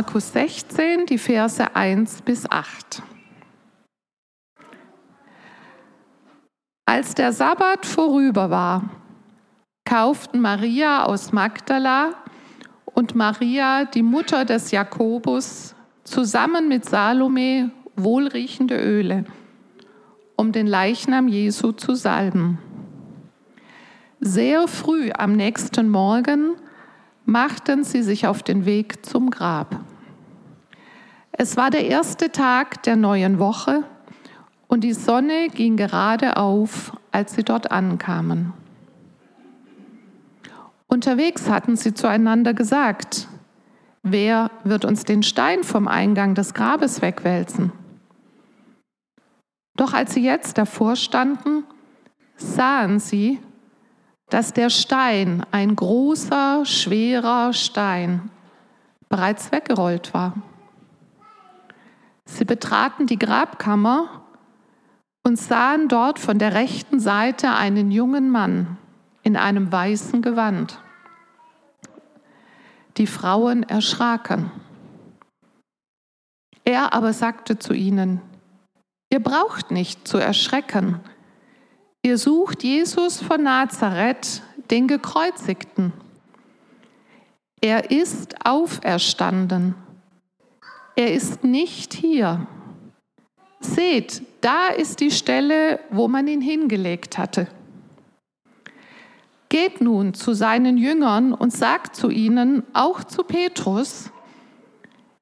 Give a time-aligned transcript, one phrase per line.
[0.00, 3.02] Markus 16, die Verse 1 bis 8.
[6.86, 8.88] Als der Sabbat vorüber war,
[9.84, 12.14] kauften Maria aus Magdala
[12.86, 19.26] und Maria, die Mutter des Jakobus, zusammen mit Salome wohlriechende Öle,
[20.34, 22.58] um den Leichnam Jesu zu salben.
[24.18, 26.56] Sehr früh am nächsten Morgen
[27.26, 29.89] machten sie sich auf den Weg zum Grab.
[31.42, 33.84] Es war der erste Tag der neuen Woche
[34.68, 38.52] und die Sonne ging gerade auf, als sie dort ankamen.
[40.86, 43.26] Unterwegs hatten sie zueinander gesagt,
[44.02, 47.72] wer wird uns den Stein vom Eingang des Grabes wegwälzen?
[49.76, 51.64] Doch als sie jetzt davor standen,
[52.36, 53.40] sahen sie,
[54.28, 58.30] dass der Stein, ein großer, schwerer Stein,
[59.08, 60.34] bereits weggerollt war.
[62.30, 64.22] Sie betraten die Grabkammer
[65.24, 68.78] und sahen dort von der rechten Seite einen jungen Mann
[69.22, 70.80] in einem weißen Gewand.
[72.96, 74.50] Die Frauen erschraken.
[76.64, 78.20] Er aber sagte zu ihnen,
[79.10, 81.00] ihr braucht nicht zu erschrecken,
[82.02, 85.92] Ihr sucht Jesus von Nazareth, den Gekreuzigten.
[87.60, 89.74] Er ist auferstanden.
[90.96, 92.46] Er ist nicht hier.
[93.60, 97.48] Seht, da ist die Stelle, wo man ihn hingelegt hatte.
[99.48, 104.10] Geht nun zu seinen Jüngern und sagt zu ihnen, auch zu Petrus,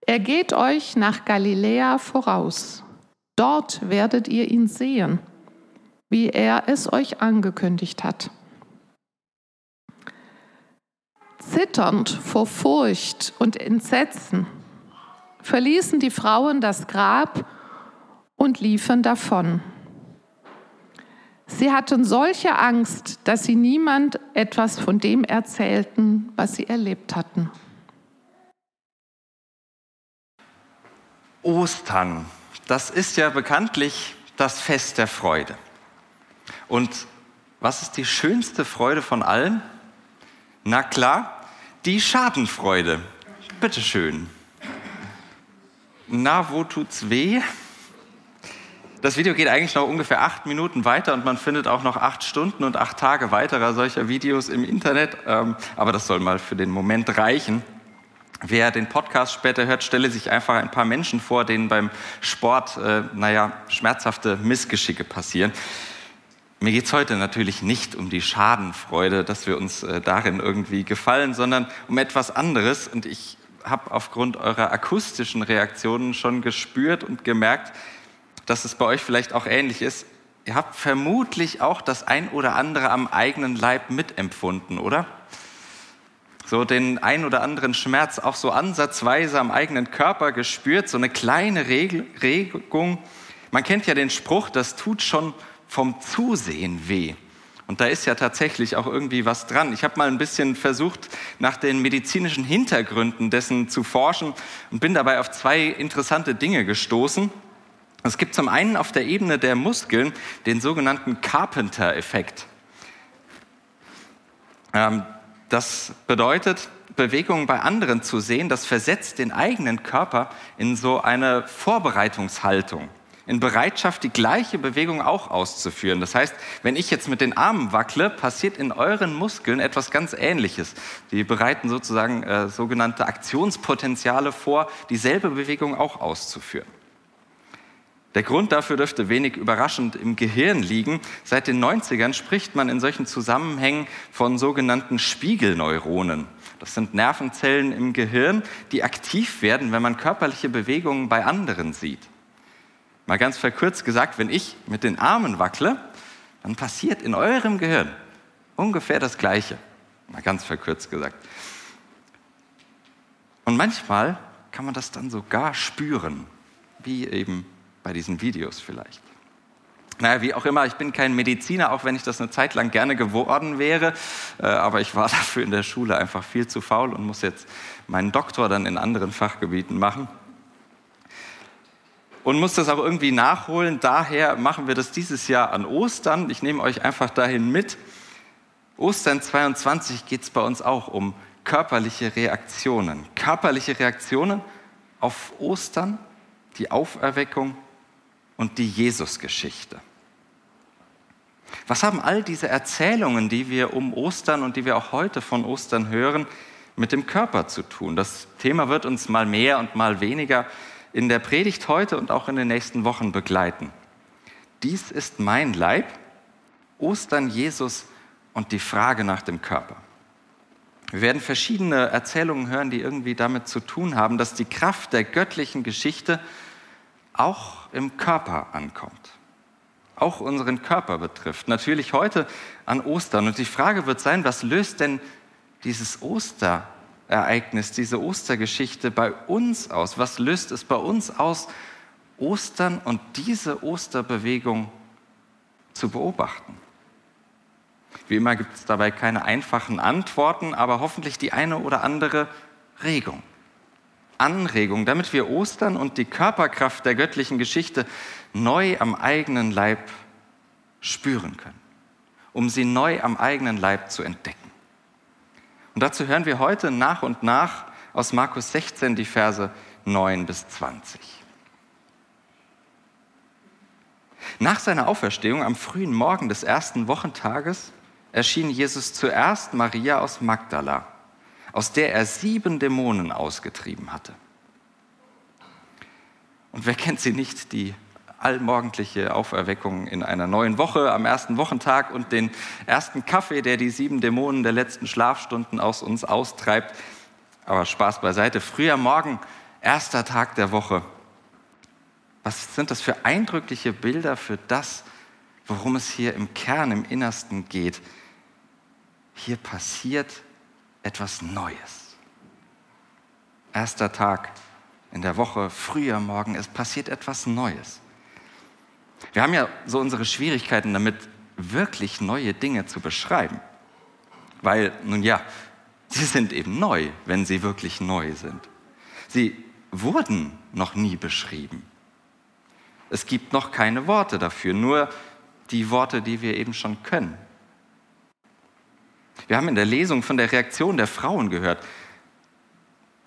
[0.07, 2.83] er geht euch nach Galiläa voraus.
[3.37, 5.21] Dort werdet ihr ihn sehen
[6.11, 8.31] wie er es euch angekündigt hat.
[11.39, 14.47] Zitternd vor Furcht und Entsetzen
[15.43, 17.45] verließen die Frauen das Grab
[18.37, 19.61] und liefen davon.
[21.47, 27.51] Sie hatten solche Angst, dass sie niemand etwas von dem erzählten, was sie erlebt hatten.
[31.43, 32.27] Ostern,
[32.67, 35.57] das ist ja bekanntlich das Fest der Freude.
[36.69, 37.07] Und
[37.61, 39.63] was ist die schönste Freude von allen?
[40.65, 41.41] Na klar,
[41.87, 43.01] die Schadenfreude.
[43.61, 44.29] Bitteschön.
[46.11, 47.43] Na, wo tut's weh?
[49.03, 52.25] Das Video geht eigentlich noch ungefähr acht Minuten weiter und man findet auch noch acht
[52.25, 55.19] Stunden und acht Tage weiterer solcher Videos im Internet.
[55.27, 57.63] Ähm, aber das soll mal für den Moment reichen.
[58.41, 61.91] Wer den Podcast später hört, stelle sich einfach ein paar Menschen vor, denen beim
[62.23, 65.53] Sport, äh, naja, schmerzhafte Missgeschicke passieren.
[66.61, 70.85] Mir geht es heute natürlich nicht um die Schadenfreude, dass wir uns äh, darin irgendwie
[70.85, 72.89] gefallen, sondern um etwas anderes.
[72.89, 73.37] Und ich
[73.71, 77.73] habe aufgrund eurer akustischen Reaktionen schon gespürt und gemerkt,
[78.47, 80.07] dass es bei euch vielleicht auch ähnlich ist.
[80.45, 85.07] Ihr habt vermutlich auch das ein oder andere am eigenen Leib mitempfunden, oder?
[86.47, 91.11] So den ein oder anderen Schmerz auch so ansatzweise am eigenen Körper gespürt, so eine
[91.11, 92.99] kleine Regung.
[93.51, 95.35] Man kennt ja den Spruch, das tut schon
[95.67, 97.15] vom Zusehen weh.
[97.69, 99.75] Und da ist ja tatsächlich auch irgendwie was dran.
[99.75, 104.33] Ich habe mal ein bisschen versucht, nach den medizinischen Hintergründen dessen zu forschen
[104.71, 107.31] und bin dabei auf zwei interessante Dinge gestoßen.
[108.05, 110.15] Es gibt zum einen auf der Ebene der Muskeln
[110.47, 112.47] den sogenannten Carpenter-Effekt.
[114.73, 115.03] Ähm,
[115.51, 121.47] das bedeutet, Bewegungen bei anderen zu sehen, das versetzt den eigenen Körper in so eine
[121.47, 122.89] Vorbereitungshaltung
[123.29, 126.01] in Bereitschaft, die gleiche Bewegung auch auszuführen.
[126.01, 130.15] Das heißt, wenn ich jetzt mit den Armen wackle, passiert in euren Muskeln etwas ganz
[130.19, 130.75] Ähnliches.
[131.11, 136.67] Die bereiten sozusagen äh, sogenannte Aktionspotenziale vor, dieselbe Bewegung auch auszuführen.
[138.15, 140.99] Der Grund dafür dürfte wenig überraschend im Gehirn liegen.
[141.23, 146.27] Seit den 90ern spricht man in solchen Zusammenhängen von sogenannten Spiegelneuronen.
[146.61, 148.43] Das sind Nervenzellen im Gehirn,
[148.73, 152.01] die aktiv werden, wenn man körperliche Bewegungen bei anderen sieht.
[153.09, 155.79] Mal ganz verkürzt gesagt, wenn ich mit den Armen wackle,
[156.43, 157.91] dann passiert in eurem Gehirn
[158.55, 159.57] ungefähr das Gleiche.
[160.09, 161.17] Mal ganz verkürzt gesagt.
[163.47, 164.19] Und manchmal
[164.51, 166.27] kann man das dann sogar spüren,
[166.81, 167.47] wie eben
[167.83, 169.01] bei diesen Videos vielleicht.
[170.01, 172.71] Naja, wie auch immer, ich bin kein Mediziner, auch wenn ich das eine Zeit lang
[172.71, 173.95] gerne geworden wäre.
[174.39, 177.49] Äh, aber ich war dafür in der Schule einfach viel zu faul und muss jetzt
[177.87, 180.09] meinen Doktor dann in anderen Fachgebieten machen.
[182.29, 183.81] Und muss das auch irgendwie nachholen.
[183.81, 186.29] Daher machen wir das dieses Jahr an Ostern.
[186.29, 187.79] Ich nehme euch einfach dahin mit.
[188.77, 191.15] Ostern 22 geht es bei uns auch um
[191.45, 193.07] körperliche Reaktionen.
[193.15, 194.43] Körperliche Reaktionen
[195.01, 195.99] auf Ostern,
[196.59, 197.57] die Auferweckung
[198.37, 199.81] und die Jesusgeschichte.
[201.67, 205.47] Was haben all diese Erzählungen, die wir um Ostern und die wir auch heute von
[205.47, 206.27] Ostern hören,
[206.77, 207.97] mit dem Körper zu tun?
[207.97, 210.45] Das Thema wird uns mal mehr und mal weniger
[210.93, 213.71] in der Predigt heute und auch in den nächsten Wochen begleiten.
[214.63, 215.87] Dies ist mein Leib,
[216.79, 217.87] Ostern Jesus
[218.35, 219.77] und die Frage nach dem Körper.
[220.91, 225.05] Wir werden verschiedene Erzählungen hören, die irgendwie damit zu tun haben, dass die Kraft der
[225.05, 226.19] göttlichen Geschichte
[227.13, 229.13] auch im Körper ankommt
[230.01, 231.49] auch unseren Körper betrifft.
[231.49, 232.27] Natürlich heute
[232.67, 233.27] an Ostern.
[233.27, 235.01] Und die Frage wird sein, was löst denn
[235.65, 236.03] dieses
[237.09, 239.97] Osterereignis, diese Ostergeschichte bei uns aus?
[239.97, 241.49] Was löst es bei uns aus,
[242.19, 244.71] Ostern und diese Osterbewegung
[245.73, 246.55] zu beobachten?
[248.09, 252.29] Wie immer gibt es dabei keine einfachen Antworten, aber hoffentlich die eine oder andere
[252.83, 253.23] Regung.
[254.19, 257.87] Anregung, damit wir Ostern und die Körperkraft der göttlichen Geschichte
[258.35, 259.79] neu am eigenen Leib
[260.81, 261.61] spüren können,
[262.35, 264.48] um sie neu am eigenen Leib zu entdecken.
[265.79, 269.49] Und dazu hören wir heute nach und nach aus Markus 16 die Verse
[269.85, 271.01] 9 bis 20.
[274.41, 277.71] Nach seiner Auferstehung am frühen Morgen des ersten Wochentages
[278.11, 280.85] erschien Jesus zuerst Maria aus Magdala,
[281.53, 284.15] aus der er sieben Dämonen ausgetrieben hatte.
[286.51, 287.73] Und wer kennt sie nicht, die
[288.19, 292.31] allmorgendliche Auferweckung in einer neuen Woche am ersten Wochentag und den
[292.67, 296.75] ersten Kaffee, der die sieben Dämonen der letzten Schlafstunden aus uns austreibt.
[297.45, 298.41] Aber Spaß beiseite.
[298.41, 299.21] Früher Morgen,
[299.61, 300.83] erster Tag der Woche.
[302.25, 304.85] Was sind das für eindrückliche Bilder für das,
[305.47, 307.81] worum es hier im Kern, im Innersten geht?
[309.15, 310.23] Hier passiert
[310.83, 311.97] etwas Neues.
[313.53, 314.31] Erster Tag
[314.93, 317.81] in der Woche, früher Morgen, es passiert etwas Neues.
[319.13, 320.97] Wir haben ja so unsere Schwierigkeiten damit,
[321.39, 323.41] wirklich neue Dinge zu beschreiben.
[324.43, 325.21] Weil, nun ja,
[325.89, 328.49] sie sind eben neu, wenn sie wirklich neu sind.
[329.07, 331.63] Sie wurden noch nie beschrieben.
[332.91, 334.89] Es gibt noch keine Worte dafür, nur
[335.51, 337.17] die Worte, die wir eben schon können.
[339.27, 341.65] Wir haben in der Lesung von der Reaktion der Frauen gehört.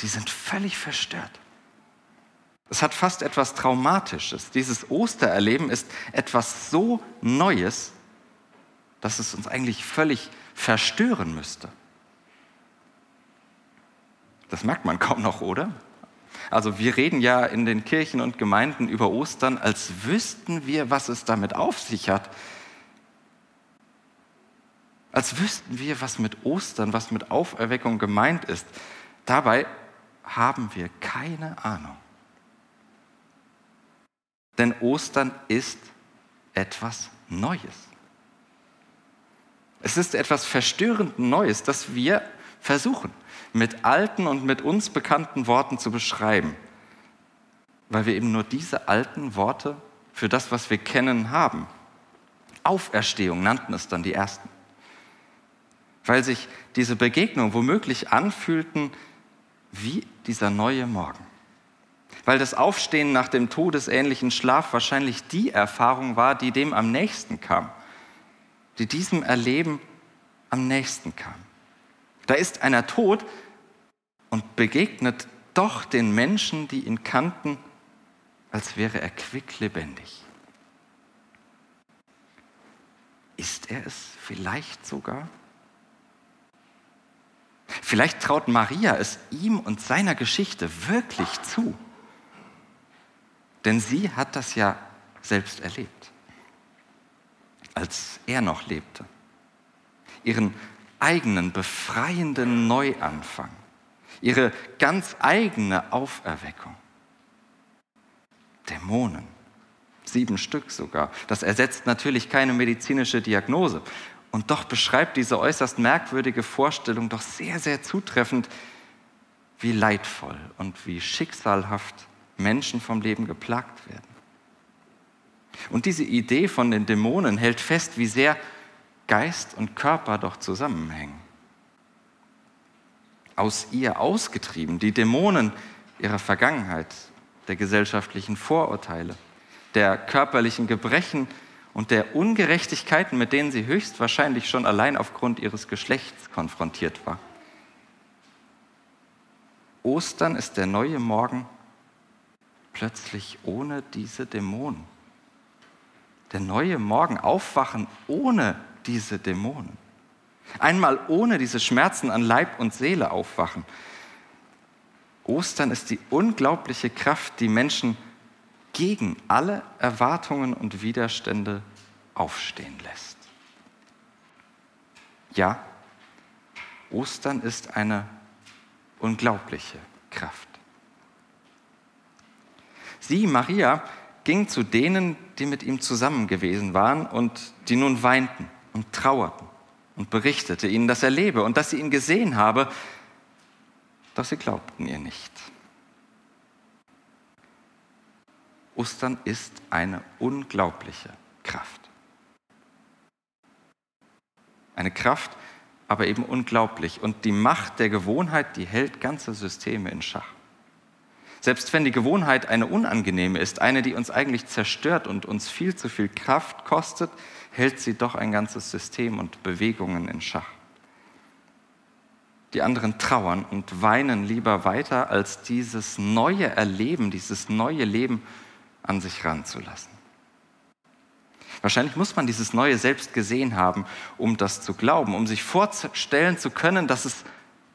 [0.01, 1.40] Die sind völlig verstört.
[2.71, 4.49] Es hat fast etwas Traumatisches.
[4.49, 7.91] Dieses Ostererleben ist etwas so Neues,
[9.01, 11.67] dass es uns eigentlich völlig verstören müsste.
[14.47, 15.73] Das merkt man kaum noch, oder?
[16.49, 21.09] Also wir reden ja in den Kirchen und Gemeinden über Ostern, als wüssten wir, was
[21.09, 22.29] es damit auf sich hat.
[25.11, 28.65] Als wüssten wir, was mit Ostern, was mit Auferweckung gemeint ist.
[29.25, 29.65] Dabei
[30.23, 31.97] haben wir keine Ahnung.
[34.57, 35.79] Denn Ostern ist
[36.53, 37.87] etwas Neues.
[39.81, 42.21] Es ist etwas verstörend Neues, das wir
[42.59, 43.11] versuchen,
[43.53, 46.55] mit alten und mit uns bekannten Worten zu beschreiben,
[47.89, 49.75] weil wir eben nur diese alten Worte
[50.13, 51.67] für das, was wir kennen, haben.
[52.63, 54.47] Auferstehung nannten es dann die ersten,
[56.05, 58.91] weil sich diese Begegnungen womöglich anfühlten
[59.71, 61.30] wie dieser neue Morgen
[62.25, 67.39] weil das Aufstehen nach dem todesähnlichen Schlaf wahrscheinlich die Erfahrung war, die dem am nächsten
[67.41, 67.69] kam,
[68.77, 69.79] die diesem Erleben
[70.49, 71.35] am nächsten kam.
[72.27, 73.25] Da ist einer tot
[74.29, 77.57] und begegnet doch den Menschen, die ihn kannten,
[78.51, 80.23] als wäre er quicklebendig.
[83.37, 85.27] Ist er es vielleicht sogar?
[87.81, 91.73] Vielleicht traut Maria es ihm und seiner Geschichte wirklich zu.
[93.65, 94.77] Denn sie hat das ja
[95.21, 96.11] selbst erlebt,
[97.73, 99.05] als er noch lebte.
[100.23, 100.53] Ihren
[100.99, 103.49] eigenen befreienden Neuanfang,
[104.21, 106.75] ihre ganz eigene Auferweckung.
[108.69, 109.27] Dämonen,
[110.05, 111.11] sieben Stück sogar.
[111.27, 113.81] Das ersetzt natürlich keine medizinische Diagnose.
[114.31, 118.47] Und doch beschreibt diese äußerst merkwürdige Vorstellung doch sehr, sehr zutreffend,
[119.59, 122.07] wie leidvoll und wie schicksalhaft
[122.41, 124.11] Menschen vom Leben geplagt werden.
[125.69, 128.37] Und diese Idee von den Dämonen hält fest, wie sehr
[129.07, 131.19] Geist und Körper doch zusammenhängen.
[133.35, 135.51] Aus ihr ausgetrieben, die Dämonen
[135.99, 136.87] ihrer Vergangenheit,
[137.47, 139.15] der gesellschaftlichen Vorurteile,
[139.73, 141.27] der körperlichen Gebrechen
[141.73, 147.19] und der Ungerechtigkeiten, mit denen sie höchstwahrscheinlich schon allein aufgrund ihres Geschlechts konfrontiert war.
[149.83, 151.45] Ostern ist der neue Morgen
[152.73, 154.83] plötzlich ohne diese Dämonen.
[156.31, 159.77] Der neue Morgen aufwachen ohne diese Dämonen.
[160.59, 163.65] Einmal ohne diese Schmerzen an Leib und Seele aufwachen.
[165.23, 167.97] Ostern ist die unglaubliche Kraft, die Menschen
[168.73, 171.61] gegen alle Erwartungen und Widerstände
[172.15, 173.17] aufstehen lässt.
[175.33, 175.63] Ja,
[176.89, 178.05] Ostern ist eine
[178.99, 179.77] unglaubliche
[180.09, 180.50] Kraft.
[183.11, 183.83] Sie, Maria,
[184.23, 189.49] ging zu denen, die mit ihm zusammen gewesen waren und die nun weinten und trauerten
[189.97, 192.71] und berichtete ihnen, dass er lebe und dass sie ihn gesehen habe,
[194.15, 195.29] doch sie glaubten ihr nicht.
[198.77, 201.09] Ostern ist eine unglaubliche
[201.43, 201.89] Kraft.
[204.73, 205.31] Eine Kraft,
[205.89, 207.03] aber eben unglaublich.
[207.03, 210.29] Und die Macht der Gewohnheit, die hält ganze Systeme in Schach.
[211.41, 215.75] Selbst wenn die Gewohnheit eine unangenehme ist, eine, die uns eigentlich zerstört und uns viel
[215.75, 217.09] zu viel Kraft kostet,
[217.49, 220.47] hält sie doch ein ganzes System und Bewegungen in Schach.
[222.53, 228.21] Die anderen trauern und weinen lieber weiter, als dieses neue Erleben, dieses neue Leben
[228.83, 229.89] an sich ranzulassen.
[231.61, 233.85] Wahrscheinlich muss man dieses Neue selbst gesehen haben,
[234.17, 237.23] um das zu glauben, um sich vorstellen zu können, dass es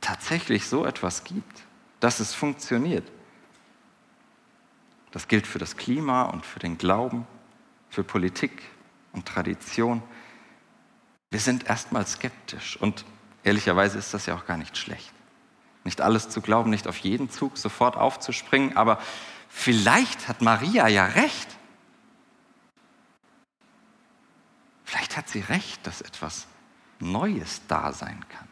[0.01, 1.63] tatsächlich so etwas gibt,
[2.01, 3.05] dass es funktioniert.
[5.17, 7.27] Das gilt für das Klima und für den Glauben,
[7.89, 8.53] für Politik
[9.15, 10.03] und Tradition.
[11.31, 13.07] Wir sind erstmal skeptisch und
[13.43, 15.15] ehrlicherweise ist das ja auch gar nicht schlecht.
[15.85, 18.99] Nicht alles zu glauben, nicht auf jeden Zug sofort aufzuspringen, aber
[19.49, 21.49] vielleicht hat Maria ja recht.
[24.85, 26.47] Vielleicht hat sie recht, dass etwas
[26.99, 28.49] Neues da sein kann,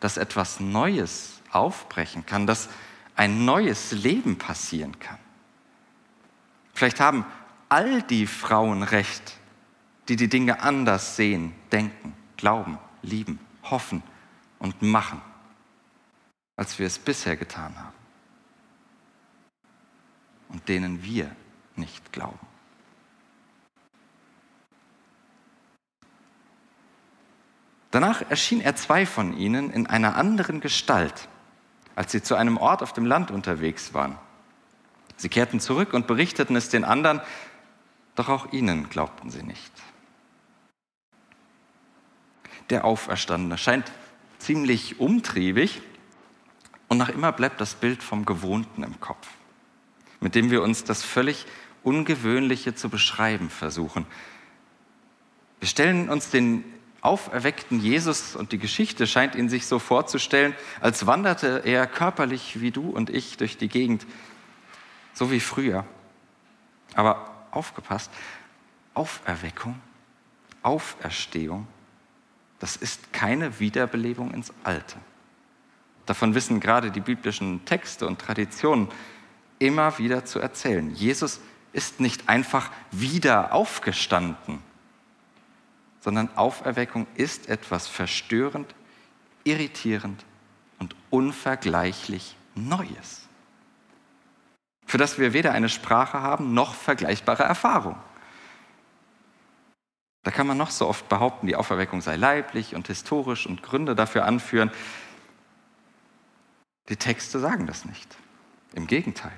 [0.00, 2.68] dass etwas Neues aufbrechen kann, dass
[3.14, 5.19] ein neues Leben passieren kann.
[6.80, 7.26] Vielleicht haben
[7.68, 9.36] all die Frauen recht,
[10.08, 14.02] die die Dinge anders sehen, denken, glauben, lieben, hoffen
[14.58, 15.20] und machen,
[16.56, 17.92] als wir es bisher getan haben
[20.48, 21.30] und denen wir
[21.76, 22.46] nicht glauben.
[27.90, 31.28] Danach erschien er zwei von ihnen in einer anderen Gestalt,
[31.94, 34.16] als sie zu einem Ort auf dem Land unterwegs waren.
[35.20, 37.20] Sie kehrten zurück und berichteten es den anderen,
[38.14, 39.70] doch auch ihnen glaubten sie nicht.
[42.70, 43.92] Der Auferstandene scheint
[44.38, 45.82] ziemlich umtriebig
[46.88, 49.28] und nach immer bleibt das Bild vom Gewohnten im Kopf,
[50.20, 51.44] mit dem wir uns das völlig
[51.82, 54.06] Ungewöhnliche zu beschreiben versuchen.
[55.58, 56.64] Wir stellen uns den
[57.02, 62.70] auferweckten Jesus und die Geschichte scheint ihn sich so vorzustellen, als wanderte er körperlich wie
[62.70, 64.06] du und ich durch die Gegend
[65.20, 65.84] so wie früher.
[66.94, 68.10] Aber aufgepasst,
[68.94, 69.78] Auferweckung,
[70.62, 71.66] Auferstehung,
[72.58, 74.96] das ist keine Wiederbelebung ins Alte.
[76.06, 78.88] Davon wissen gerade die biblischen Texte und Traditionen
[79.58, 80.90] immer wieder zu erzählen.
[80.94, 81.40] Jesus
[81.74, 84.60] ist nicht einfach wieder aufgestanden,
[86.00, 88.74] sondern Auferweckung ist etwas verstörend,
[89.44, 90.24] irritierend
[90.78, 93.28] und unvergleichlich Neues
[94.90, 97.94] für das wir weder eine Sprache haben noch vergleichbare Erfahrung.
[100.24, 103.94] Da kann man noch so oft behaupten, die Auferweckung sei leiblich und historisch und Gründe
[103.94, 104.72] dafür anführen.
[106.88, 108.16] Die Texte sagen das nicht.
[108.74, 109.30] Im Gegenteil.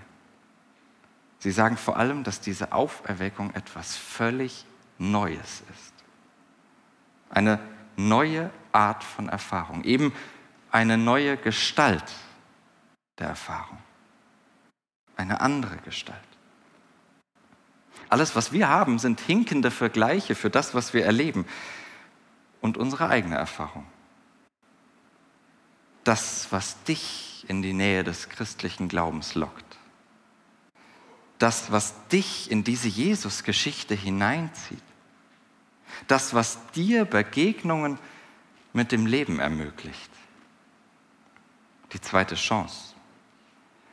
[1.39, 4.65] Sie sagen vor allem, dass diese Auferweckung etwas völlig
[4.97, 5.93] Neues ist.
[7.29, 7.59] Eine
[7.97, 10.15] neue Art von Erfahrung, eben
[10.71, 12.11] eine neue Gestalt
[13.19, 13.77] der Erfahrung
[15.23, 16.19] eine andere Gestalt.
[18.09, 21.47] Alles, was wir haben, sind hinkende Vergleiche für das, was wir erleben
[22.61, 23.87] und unsere eigene Erfahrung.
[26.05, 29.79] Das, was dich in die Nähe des christlichen Glaubens lockt.
[31.39, 34.83] Das, was dich in diese Jesus-Geschichte hineinzieht.
[36.07, 37.99] Das, was dir Begegnungen
[38.73, 40.11] mit dem Leben ermöglicht.
[41.93, 42.93] Die zweite Chance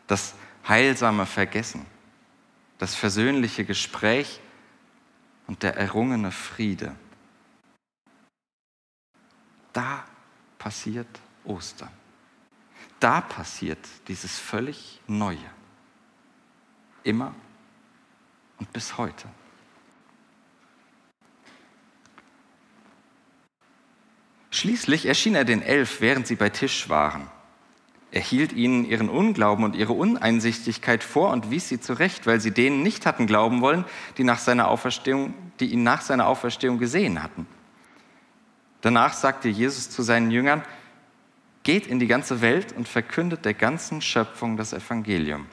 [0.10, 0.34] das
[0.70, 1.86] heilsame Vergessen,
[2.78, 4.40] das versöhnliche Gespräch
[5.48, 6.96] und der errungene Friede.
[9.74, 10.06] Da
[10.58, 11.08] passiert
[11.44, 11.90] Ostern.
[13.00, 15.38] Da passiert dieses völlig Neue.
[17.04, 17.34] Immer
[18.60, 19.28] und bis heute.
[24.52, 27.30] Schließlich erschien er den Elf, während sie bei Tisch waren.
[28.12, 32.52] Er hielt ihnen ihren Unglauben und ihre Uneinsichtigkeit vor und wies sie zurecht, weil sie
[32.52, 33.86] denen nicht hatten glauben wollen,
[34.18, 37.46] die, nach seiner Auferstehung, die ihn nach seiner Auferstehung gesehen hatten.
[38.82, 40.64] Danach sagte Jesus zu seinen Jüngern,
[41.64, 45.46] geht in die ganze Welt und verkündet der ganzen Schöpfung das Evangelium.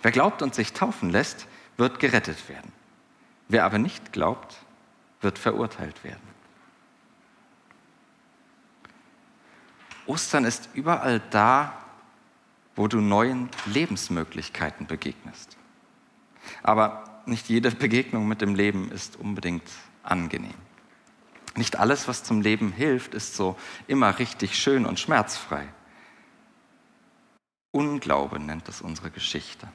[0.00, 2.72] Wer glaubt und sich taufen lässt, wird gerettet werden.
[3.48, 4.56] Wer aber nicht glaubt,
[5.20, 6.31] wird verurteilt werden.
[10.06, 11.74] Ostern ist überall da,
[12.74, 15.56] wo du neuen Lebensmöglichkeiten begegnest.
[16.62, 19.68] Aber nicht jede Begegnung mit dem Leben ist unbedingt
[20.02, 20.54] angenehm.
[21.54, 23.56] Nicht alles, was zum Leben hilft, ist so
[23.86, 25.68] immer richtig schön und schmerzfrei.
[27.70, 29.68] Unglaube nennt es unsere Geschichte.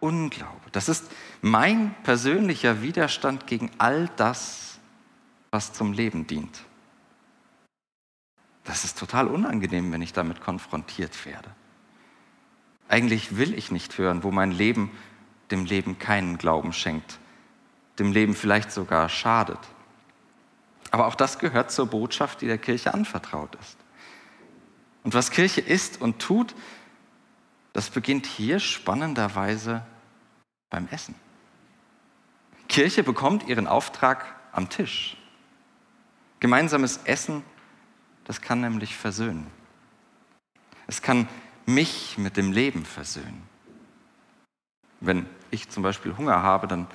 [0.00, 0.70] Unglaube.
[0.72, 4.78] Das ist mein persönlicher Widerstand gegen all das,
[5.50, 6.62] was zum Leben dient.
[8.64, 11.50] Das ist total unangenehm, wenn ich damit konfrontiert werde.
[12.88, 14.90] Eigentlich will ich nicht hören, wo mein Leben
[15.50, 17.18] dem Leben keinen Glauben schenkt,
[17.98, 19.58] dem Leben vielleicht sogar schadet.
[20.90, 23.76] Aber auch das gehört zur Botschaft, die der Kirche anvertraut ist.
[25.04, 26.54] Und was Kirche ist und tut,
[27.72, 29.84] das beginnt hier spannenderweise
[30.70, 31.14] beim Essen.
[32.68, 35.16] Kirche bekommt ihren Auftrag am Tisch.
[36.40, 37.42] Gemeinsames Essen
[38.24, 39.46] das kann nämlich versöhnen.
[40.86, 41.28] Es kann
[41.66, 43.42] mich mit dem Leben versöhnen.
[45.00, 46.86] Wenn ich zum Beispiel Hunger habe, dann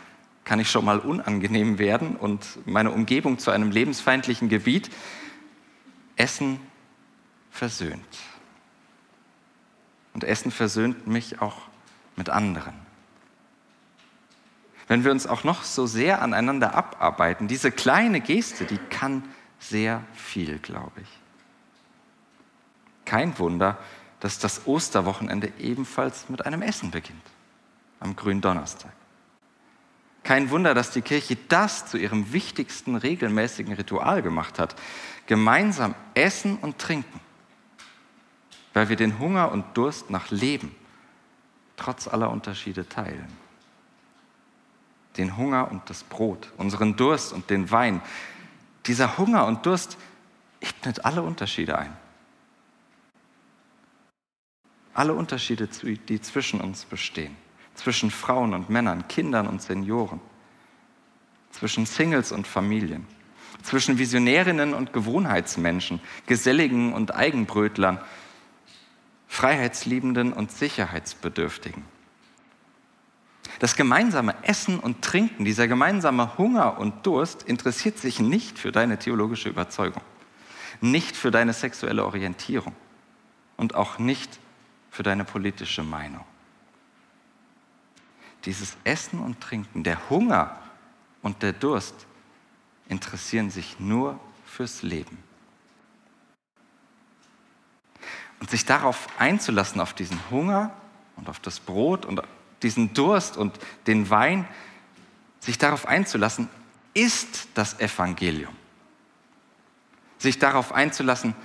[0.46, 4.90] kann ich schon mal unangenehm werden und meine Umgebung zu einem lebensfeindlichen Gebiet.
[6.16, 6.60] Essen
[7.52, 8.18] versöhnt.
[10.14, 11.58] Und Essen versöhnt mich auch
[12.16, 12.74] mit anderen.
[14.88, 19.24] Wenn wir uns auch noch so sehr aneinander abarbeiten, diese kleine Geste, die kann
[19.60, 21.10] sehr viel, glaube ich.
[23.06, 23.78] Kein Wunder,
[24.20, 27.24] dass das Osterwochenende ebenfalls mit einem Essen beginnt,
[28.00, 28.92] am Gründonnerstag.
[30.24, 34.76] Kein Wunder, dass die Kirche das zu ihrem wichtigsten regelmäßigen Ritual gemacht hat,
[35.26, 37.22] gemeinsam essen und trinken,
[38.74, 40.76] weil wir den Hunger und Durst nach Leben
[41.78, 43.28] trotz aller Unterschiede teilen.
[45.16, 48.02] Den Hunger und das Brot, unseren Durst und den Wein,
[48.88, 49.98] dieser Hunger und Durst
[50.60, 51.96] ebnet alle Unterschiede ein.
[54.94, 57.36] Alle Unterschiede, die zwischen uns bestehen.
[57.76, 60.20] Zwischen Frauen und Männern, Kindern und Senioren.
[61.52, 63.06] Zwischen Singles und Familien.
[63.62, 68.00] Zwischen Visionärinnen und Gewohnheitsmenschen, Geselligen und Eigenbrötlern.
[69.28, 71.84] Freiheitsliebenden und Sicherheitsbedürftigen.
[73.60, 79.00] Das gemeinsame Essen und Trinken, dieser gemeinsame Hunger und Durst interessiert sich nicht für deine
[79.00, 80.04] theologische Überzeugung,
[80.82, 82.76] nicht für deine sexuelle Orientierung
[83.56, 84.40] und auch nicht
[84.92, 86.24] für deine politische Meinung.
[88.46, 90.58] Dieses Essen und Trinken, der Hunger
[91.22, 92.06] und der Durst
[92.88, 95.18] interessieren sich nur fürs Leben.
[98.40, 100.72] Und sich darauf einzulassen, auf diesen Hunger
[101.16, 102.22] und auf das Brot und
[102.64, 104.48] diesen Durst und den Wein,
[105.40, 106.50] sich darauf einzulassen,
[106.94, 108.56] ist das Evangelium.
[110.18, 111.36] Sich darauf einzulassen,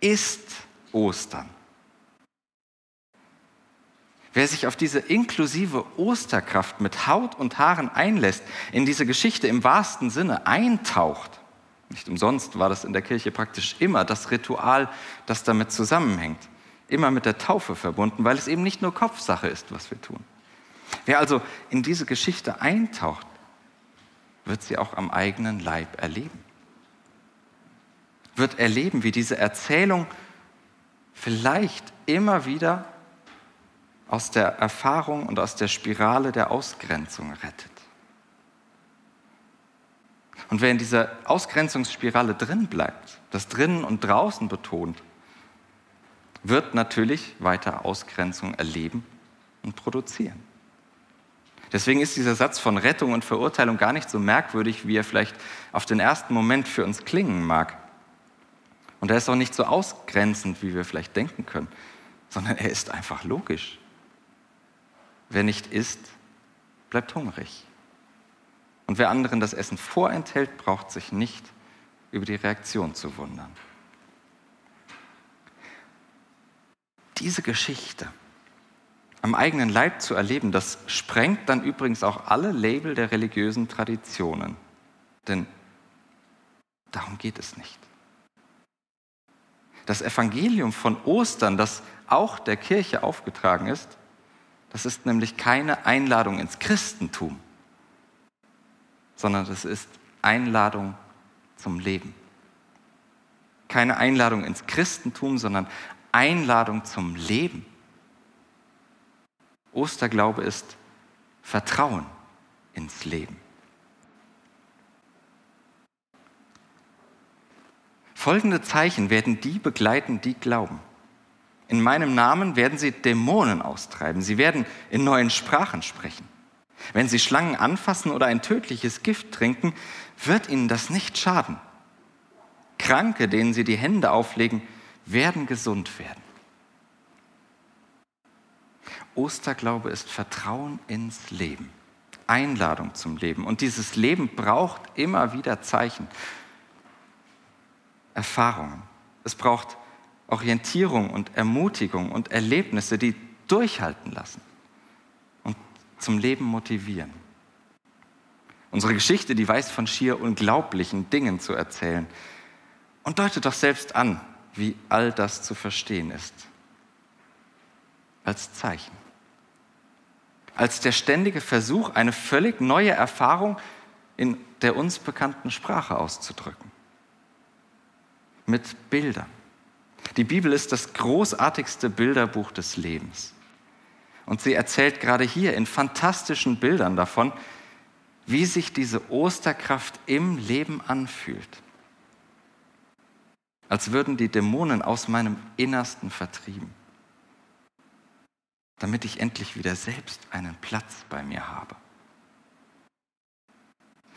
[0.00, 0.42] ist
[0.92, 1.48] Ostern.
[4.32, 9.64] Wer sich auf diese inklusive Osterkraft mit Haut und Haaren einlässt, in diese Geschichte im
[9.64, 11.40] wahrsten Sinne eintaucht,
[11.88, 14.90] nicht umsonst war das in der Kirche praktisch immer das Ritual,
[15.24, 16.48] das damit zusammenhängt,
[16.88, 20.22] immer mit der Taufe verbunden, weil es eben nicht nur Kopfsache ist, was wir tun.
[21.04, 23.26] Wer also in diese Geschichte eintaucht,
[24.44, 26.44] wird sie auch am eigenen Leib erleben.
[28.36, 30.06] Wird erleben, wie diese Erzählung
[31.14, 32.84] vielleicht immer wieder
[34.08, 37.70] aus der Erfahrung und aus der Spirale der Ausgrenzung rettet.
[40.48, 45.02] Und wer in dieser Ausgrenzungsspirale drin bleibt, das drinnen und draußen betont,
[46.44, 49.04] wird natürlich weiter Ausgrenzung erleben
[49.64, 50.40] und produzieren.
[51.76, 55.36] Deswegen ist dieser Satz von Rettung und Verurteilung gar nicht so merkwürdig, wie er vielleicht
[55.72, 57.76] auf den ersten Moment für uns klingen mag.
[59.00, 61.68] Und er ist auch nicht so ausgrenzend, wie wir vielleicht denken können,
[62.30, 63.78] sondern er ist einfach logisch.
[65.28, 66.00] Wer nicht isst,
[66.88, 67.66] bleibt hungrig.
[68.86, 71.44] Und wer anderen das Essen vorenthält, braucht sich nicht
[72.10, 73.52] über die Reaktion zu wundern.
[77.18, 78.08] Diese Geschichte
[79.22, 84.56] am eigenen Leib zu erleben, das sprengt dann übrigens auch alle Label der religiösen Traditionen.
[85.26, 85.46] Denn
[86.92, 87.78] darum geht es nicht.
[89.86, 93.96] Das Evangelium von Ostern, das auch der Kirche aufgetragen ist,
[94.70, 97.38] das ist nämlich keine Einladung ins Christentum,
[99.14, 99.88] sondern das ist
[100.22, 100.94] Einladung
[101.56, 102.14] zum Leben.
[103.68, 105.66] Keine Einladung ins Christentum, sondern
[106.12, 107.64] Einladung zum Leben.
[109.76, 110.76] Osterglaube ist
[111.42, 112.06] Vertrauen
[112.74, 113.36] ins Leben.
[118.14, 120.80] Folgende Zeichen werden die begleiten, die glauben.
[121.68, 124.22] In meinem Namen werden sie Dämonen austreiben.
[124.22, 126.26] Sie werden in neuen Sprachen sprechen.
[126.92, 129.74] Wenn sie Schlangen anfassen oder ein tödliches Gift trinken,
[130.24, 131.58] wird ihnen das nicht schaden.
[132.78, 134.62] Kranke, denen sie die Hände auflegen,
[135.04, 136.22] werden gesund werden.
[139.16, 141.70] Osterglaube ist Vertrauen ins Leben,
[142.26, 143.46] Einladung zum Leben.
[143.46, 146.06] Und dieses Leben braucht immer wieder Zeichen,
[148.14, 148.82] Erfahrungen.
[149.24, 149.76] Es braucht
[150.28, 153.14] Orientierung und Ermutigung und Erlebnisse, die
[153.48, 154.40] durchhalten lassen
[155.44, 155.56] und
[155.98, 157.12] zum Leben motivieren.
[158.70, 162.06] Unsere Geschichte, die weiß von schier unglaublichen Dingen zu erzählen
[163.04, 164.20] und deutet doch selbst an,
[164.54, 166.34] wie all das zu verstehen ist.
[168.24, 169.05] Als Zeichen.
[170.56, 173.58] Als der ständige Versuch, eine völlig neue Erfahrung
[174.16, 176.72] in der uns bekannten Sprache auszudrücken.
[178.46, 179.26] Mit Bildern
[180.16, 183.34] die Bibel ist das großartigste Bilderbuch des Lebens.
[184.24, 187.32] Und sie erzählt gerade hier in fantastischen Bildern davon,
[188.26, 191.48] wie sich diese Osterkraft im Leben anfühlt.
[193.68, 196.70] Als würden die Dämonen aus meinem Innersten vertrieben,
[198.78, 201.74] damit ich endlich wieder selbst einen Platz bei mir habe.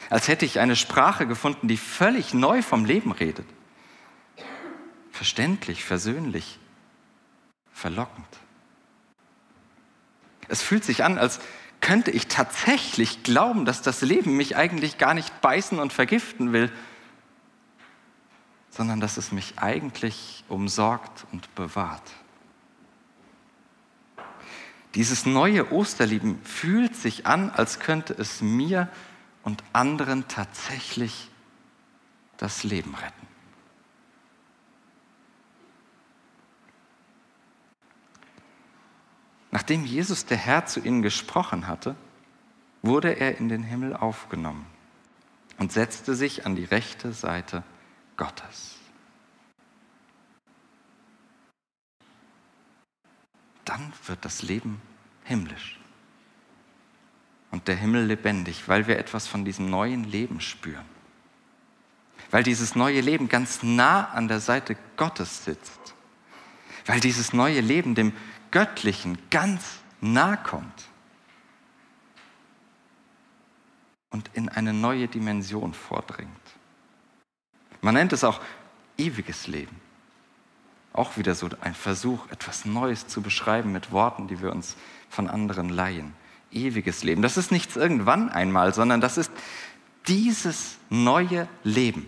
[0.10, 3.46] Als hätte ich eine Sprache gefunden, die völlig neu vom Leben redet
[5.20, 6.60] verständlich, versöhnlich,
[7.74, 8.26] verlockend.
[10.48, 11.42] Es fühlt sich an, als
[11.82, 16.72] könnte ich tatsächlich glauben, dass das Leben mich eigentlich gar nicht beißen und vergiften will,
[18.70, 22.10] sondern dass es mich eigentlich umsorgt und bewahrt.
[24.96, 28.90] Dieses neue Osterlieben fühlt sich an, als könnte es mir
[29.44, 31.30] und anderen tatsächlich
[32.38, 33.28] das Leben retten.
[39.52, 41.96] Nachdem Jesus der Herr zu ihnen gesprochen hatte,
[42.82, 44.66] wurde er in den Himmel aufgenommen
[45.58, 47.64] und setzte sich an die rechte Seite
[48.16, 48.79] Gottes.
[53.70, 54.82] Dann wird das Leben
[55.26, 55.80] himmlisch
[57.52, 60.88] und der Himmel lebendig, weil wir etwas von diesem neuen Leben spüren.
[62.32, 65.94] Weil dieses neue Leben ganz nah an der Seite Gottes sitzt.
[66.88, 68.12] Weil dieses neue Leben dem
[68.50, 70.88] Göttlichen ganz nah kommt
[74.10, 76.32] und in eine neue Dimension vordringt.
[77.82, 78.42] Man nennt es auch
[78.98, 79.80] ewiges Leben.
[81.00, 84.76] Auch wieder so ein Versuch, etwas Neues zu beschreiben mit Worten, die wir uns
[85.08, 86.14] von anderen leihen.
[86.52, 87.22] Ewiges Leben.
[87.22, 89.32] Das ist nichts irgendwann einmal, sondern das ist
[90.08, 92.06] dieses neue Leben.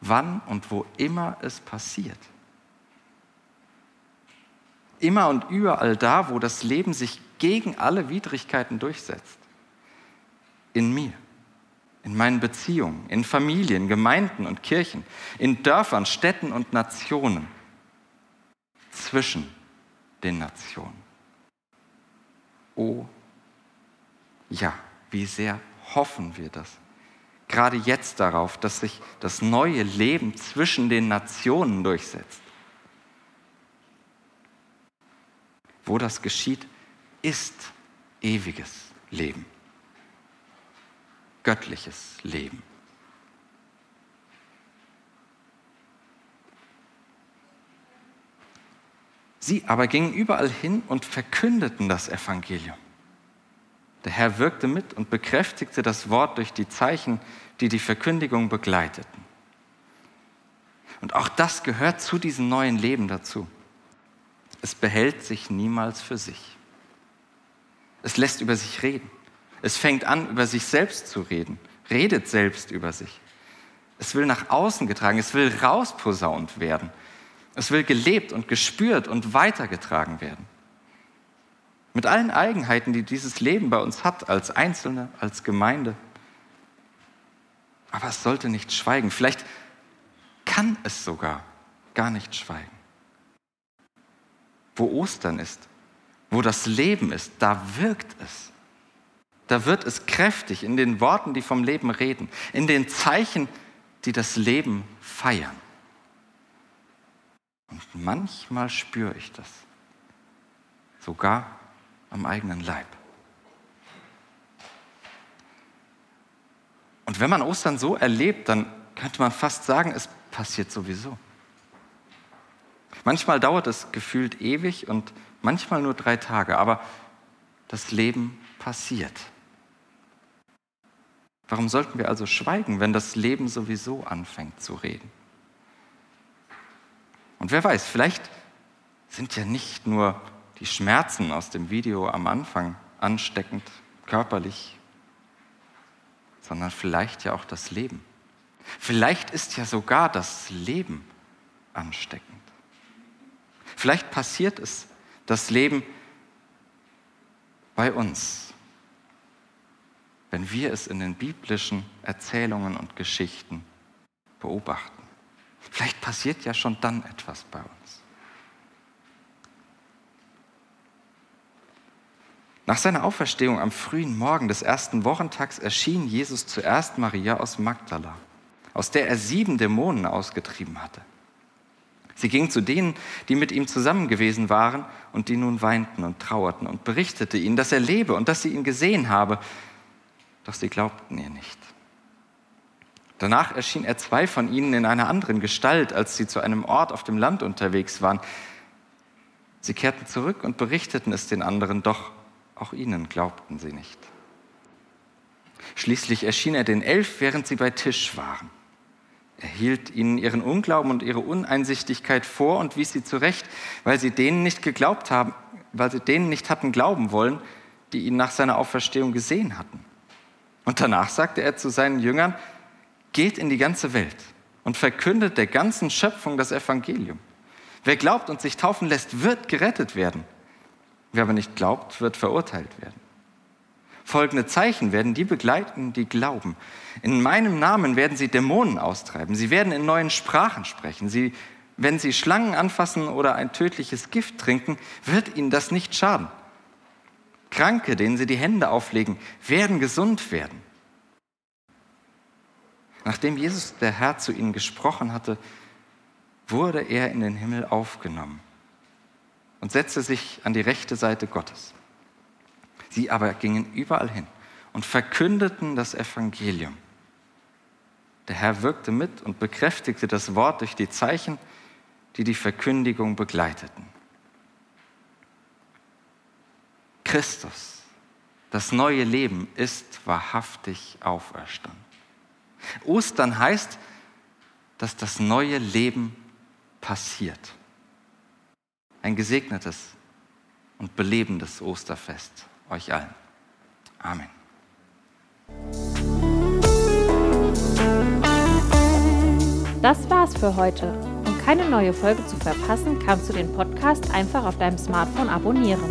[0.00, 2.18] Wann und wo immer es passiert.
[4.98, 9.38] Immer und überall da, wo das Leben sich gegen alle Widrigkeiten durchsetzt.
[10.72, 11.12] In mir,
[12.08, 15.04] in meinen Beziehungen, in Familien, Gemeinden und Kirchen,
[15.38, 17.46] in Dörfern, Städten und Nationen,
[18.90, 19.54] zwischen
[20.22, 21.02] den Nationen.
[22.74, 23.04] Oh
[24.48, 24.72] ja,
[25.10, 25.60] wie sehr
[25.94, 26.78] hoffen wir das.
[27.46, 32.40] Gerade jetzt darauf, dass sich das neue Leben zwischen den Nationen durchsetzt.
[35.84, 36.66] Wo das geschieht,
[37.22, 37.72] ist
[38.20, 39.44] ewiges Leben,
[41.42, 42.62] göttliches Leben.
[49.40, 52.76] Sie aber gingen überall hin und verkündeten das Evangelium.
[54.04, 57.20] Der Herr wirkte mit und bekräftigte das Wort durch die Zeichen,
[57.60, 59.24] die die Verkündigung begleiteten.
[61.00, 63.46] Und auch das gehört zu diesem neuen Leben dazu.
[64.60, 66.56] Es behält sich niemals für sich.
[68.02, 69.10] Es lässt über sich reden.
[69.62, 71.58] Es fängt an, über sich selbst zu reden,
[71.90, 73.20] redet selbst über sich.
[73.98, 76.90] Es will nach außen getragen, es will rausposaunt werden.
[77.54, 80.46] Es will gelebt und gespürt und weitergetragen werden.
[81.92, 85.96] Mit allen Eigenheiten, die dieses Leben bei uns hat, als Einzelne, als Gemeinde.
[87.90, 89.10] Aber es sollte nicht schweigen.
[89.10, 89.44] Vielleicht
[90.44, 91.42] kann es sogar
[91.94, 92.70] gar nicht schweigen.
[94.76, 95.68] Wo Ostern ist,
[96.30, 98.52] wo das Leben ist, da wirkt es.
[99.48, 103.48] Da wird es kräftig in den Worten, die vom Leben reden, in den Zeichen,
[104.04, 105.56] die das Leben feiern.
[107.70, 109.48] Und manchmal spüre ich das,
[111.00, 111.58] sogar
[112.10, 112.86] am eigenen Leib.
[117.06, 121.16] Und wenn man Ostern so erlebt, dann könnte man fast sagen, es passiert sowieso.
[123.04, 126.82] Manchmal dauert es gefühlt ewig und manchmal nur drei Tage, aber
[127.68, 129.14] das Leben passiert.
[131.48, 135.10] Warum sollten wir also schweigen, wenn das Leben sowieso anfängt zu reden?
[137.38, 138.28] Und wer weiß, vielleicht
[139.08, 140.20] sind ja nicht nur
[140.60, 143.62] die Schmerzen aus dem Video am Anfang ansteckend,
[144.06, 144.76] körperlich,
[146.42, 148.04] sondern vielleicht ja auch das Leben.
[148.78, 151.08] Vielleicht ist ja sogar das Leben
[151.72, 152.42] ansteckend.
[153.76, 154.88] Vielleicht passiert es,
[155.26, 155.82] das Leben
[157.74, 158.47] bei uns,
[160.30, 163.64] wenn wir es in den biblischen Erzählungen und Geschichten
[164.40, 165.02] beobachten.
[165.60, 168.02] Vielleicht passiert ja schon dann etwas bei uns.
[172.66, 178.14] Nach seiner Auferstehung am frühen Morgen des ersten Wochentags erschien Jesus zuerst Maria aus Magdala,
[178.74, 181.00] aus der er sieben Dämonen ausgetrieben hatte.
[182.14, 182.94] Sie ging zu denen,
[183.28, 187.56] die mit ihm zusammen gewesen waren und die nun weinten und trauerten und berichtete ihnen,
[187.56, 189.38] dass er lebe und dass sie ihn gesehen habe.
[190.48, 191.58] Doch sie glaubten ihr nicht.
[193.18, 196.90] Danach erschien er zwei von ihnen in einer anderen Gestalt, als sie zu einem Ort
[196.90, 198.18] auf dem Land unterwegs waren.
[199.60, 202.12] Sie kehrten zurück und berichteten es den anderen, doch
[202.54, 203.98] auch ihnen glaubten sie nicht.
[205.74, 208.48] Schließlich erschien er den Elf, während sie bei Tisch waren.
[209.36, 213.44] Er hielt ihnen ihren Unglauben und ihre Uneinsichtigkeit vor und wies sie zurecht,
[213.84, 215.34] weil sie denen nicht geglaubt haben,
[215.74, 217.38] weil sie denen nicht hatten glauben wollen,
[217.92, 219.84] die ihn nach seiner Auferstehung gesehen hatten.
[220.68, 222.34] Und danach sagte er zu seinen Jüngern,
[223.14, 224.18] geht in die ganze Welt
[224.64, 227.18] und verkündet der ganzen Schöpfung das Evangelium.
[227.84, 230.24] Wer glaubt und sich taufen lässt, wird gerettet werden.
[231.10, 233.00] Wer aber nicht glaubt, wird verurteilt werden.
[234.04, 236.54] Folgende Zeichen werden die begleiten, die glauben.
[237.00, 239.34] In meinem Namen werden sie Dämonen austreiben.
[239.34, 241.08] Sie werden in neuen Sprachen sprechen.
[241.08, 241.32] Sie,
[241.78, 244.76] wenn sie Schlangen anfassen oder ein tödliches Gift trinken,
[245.06, 246.28] wird ihnen das nicht schaden.
[247.50, 250.62] Kranke, denen sie die Hände auflegen, werden gesund werden.
[253.04, 255.38] Nachdem Jesus, der Herr, zu ihnen gesprochen hatte,
[256.46, 258.40] wurde er in den Himmel aufgenommen
[259.60, 261.74] und setzte sich an die rechte Seite Gottes.
[262.90, 264.26] Sie aber gingen überall hin
[264.72, 266.76] und verkündeten das Evangelium.
[268.28, 271.38] Der Herr wirkte mit und bekräftigte das Wort durch die Zeichen,
[272.16, 273.86] die die Verkündigung begleiteten.
[277.08, 277.82] Christus,
[278.50, 281.82] das neue Leben, ist wahrhaftig auferstanden.
[282.84, 283.78] Ostern heißt,
[284.76, 286.14] dass das neue Leben
[286.82, 287.54] passiert.
[289.00, 289.92] Ein gesegnetes
[290.76, 293.14] und belebendes Osterfest euch allen.
[294.00, 294.28] Amen.
[299.80, 300.92] Das war's für heute.
[301.24, 305.90] Um keine neue Folge zu verpassen, kannst du den Podcast einfach auf deinem Smartphone abonnieren.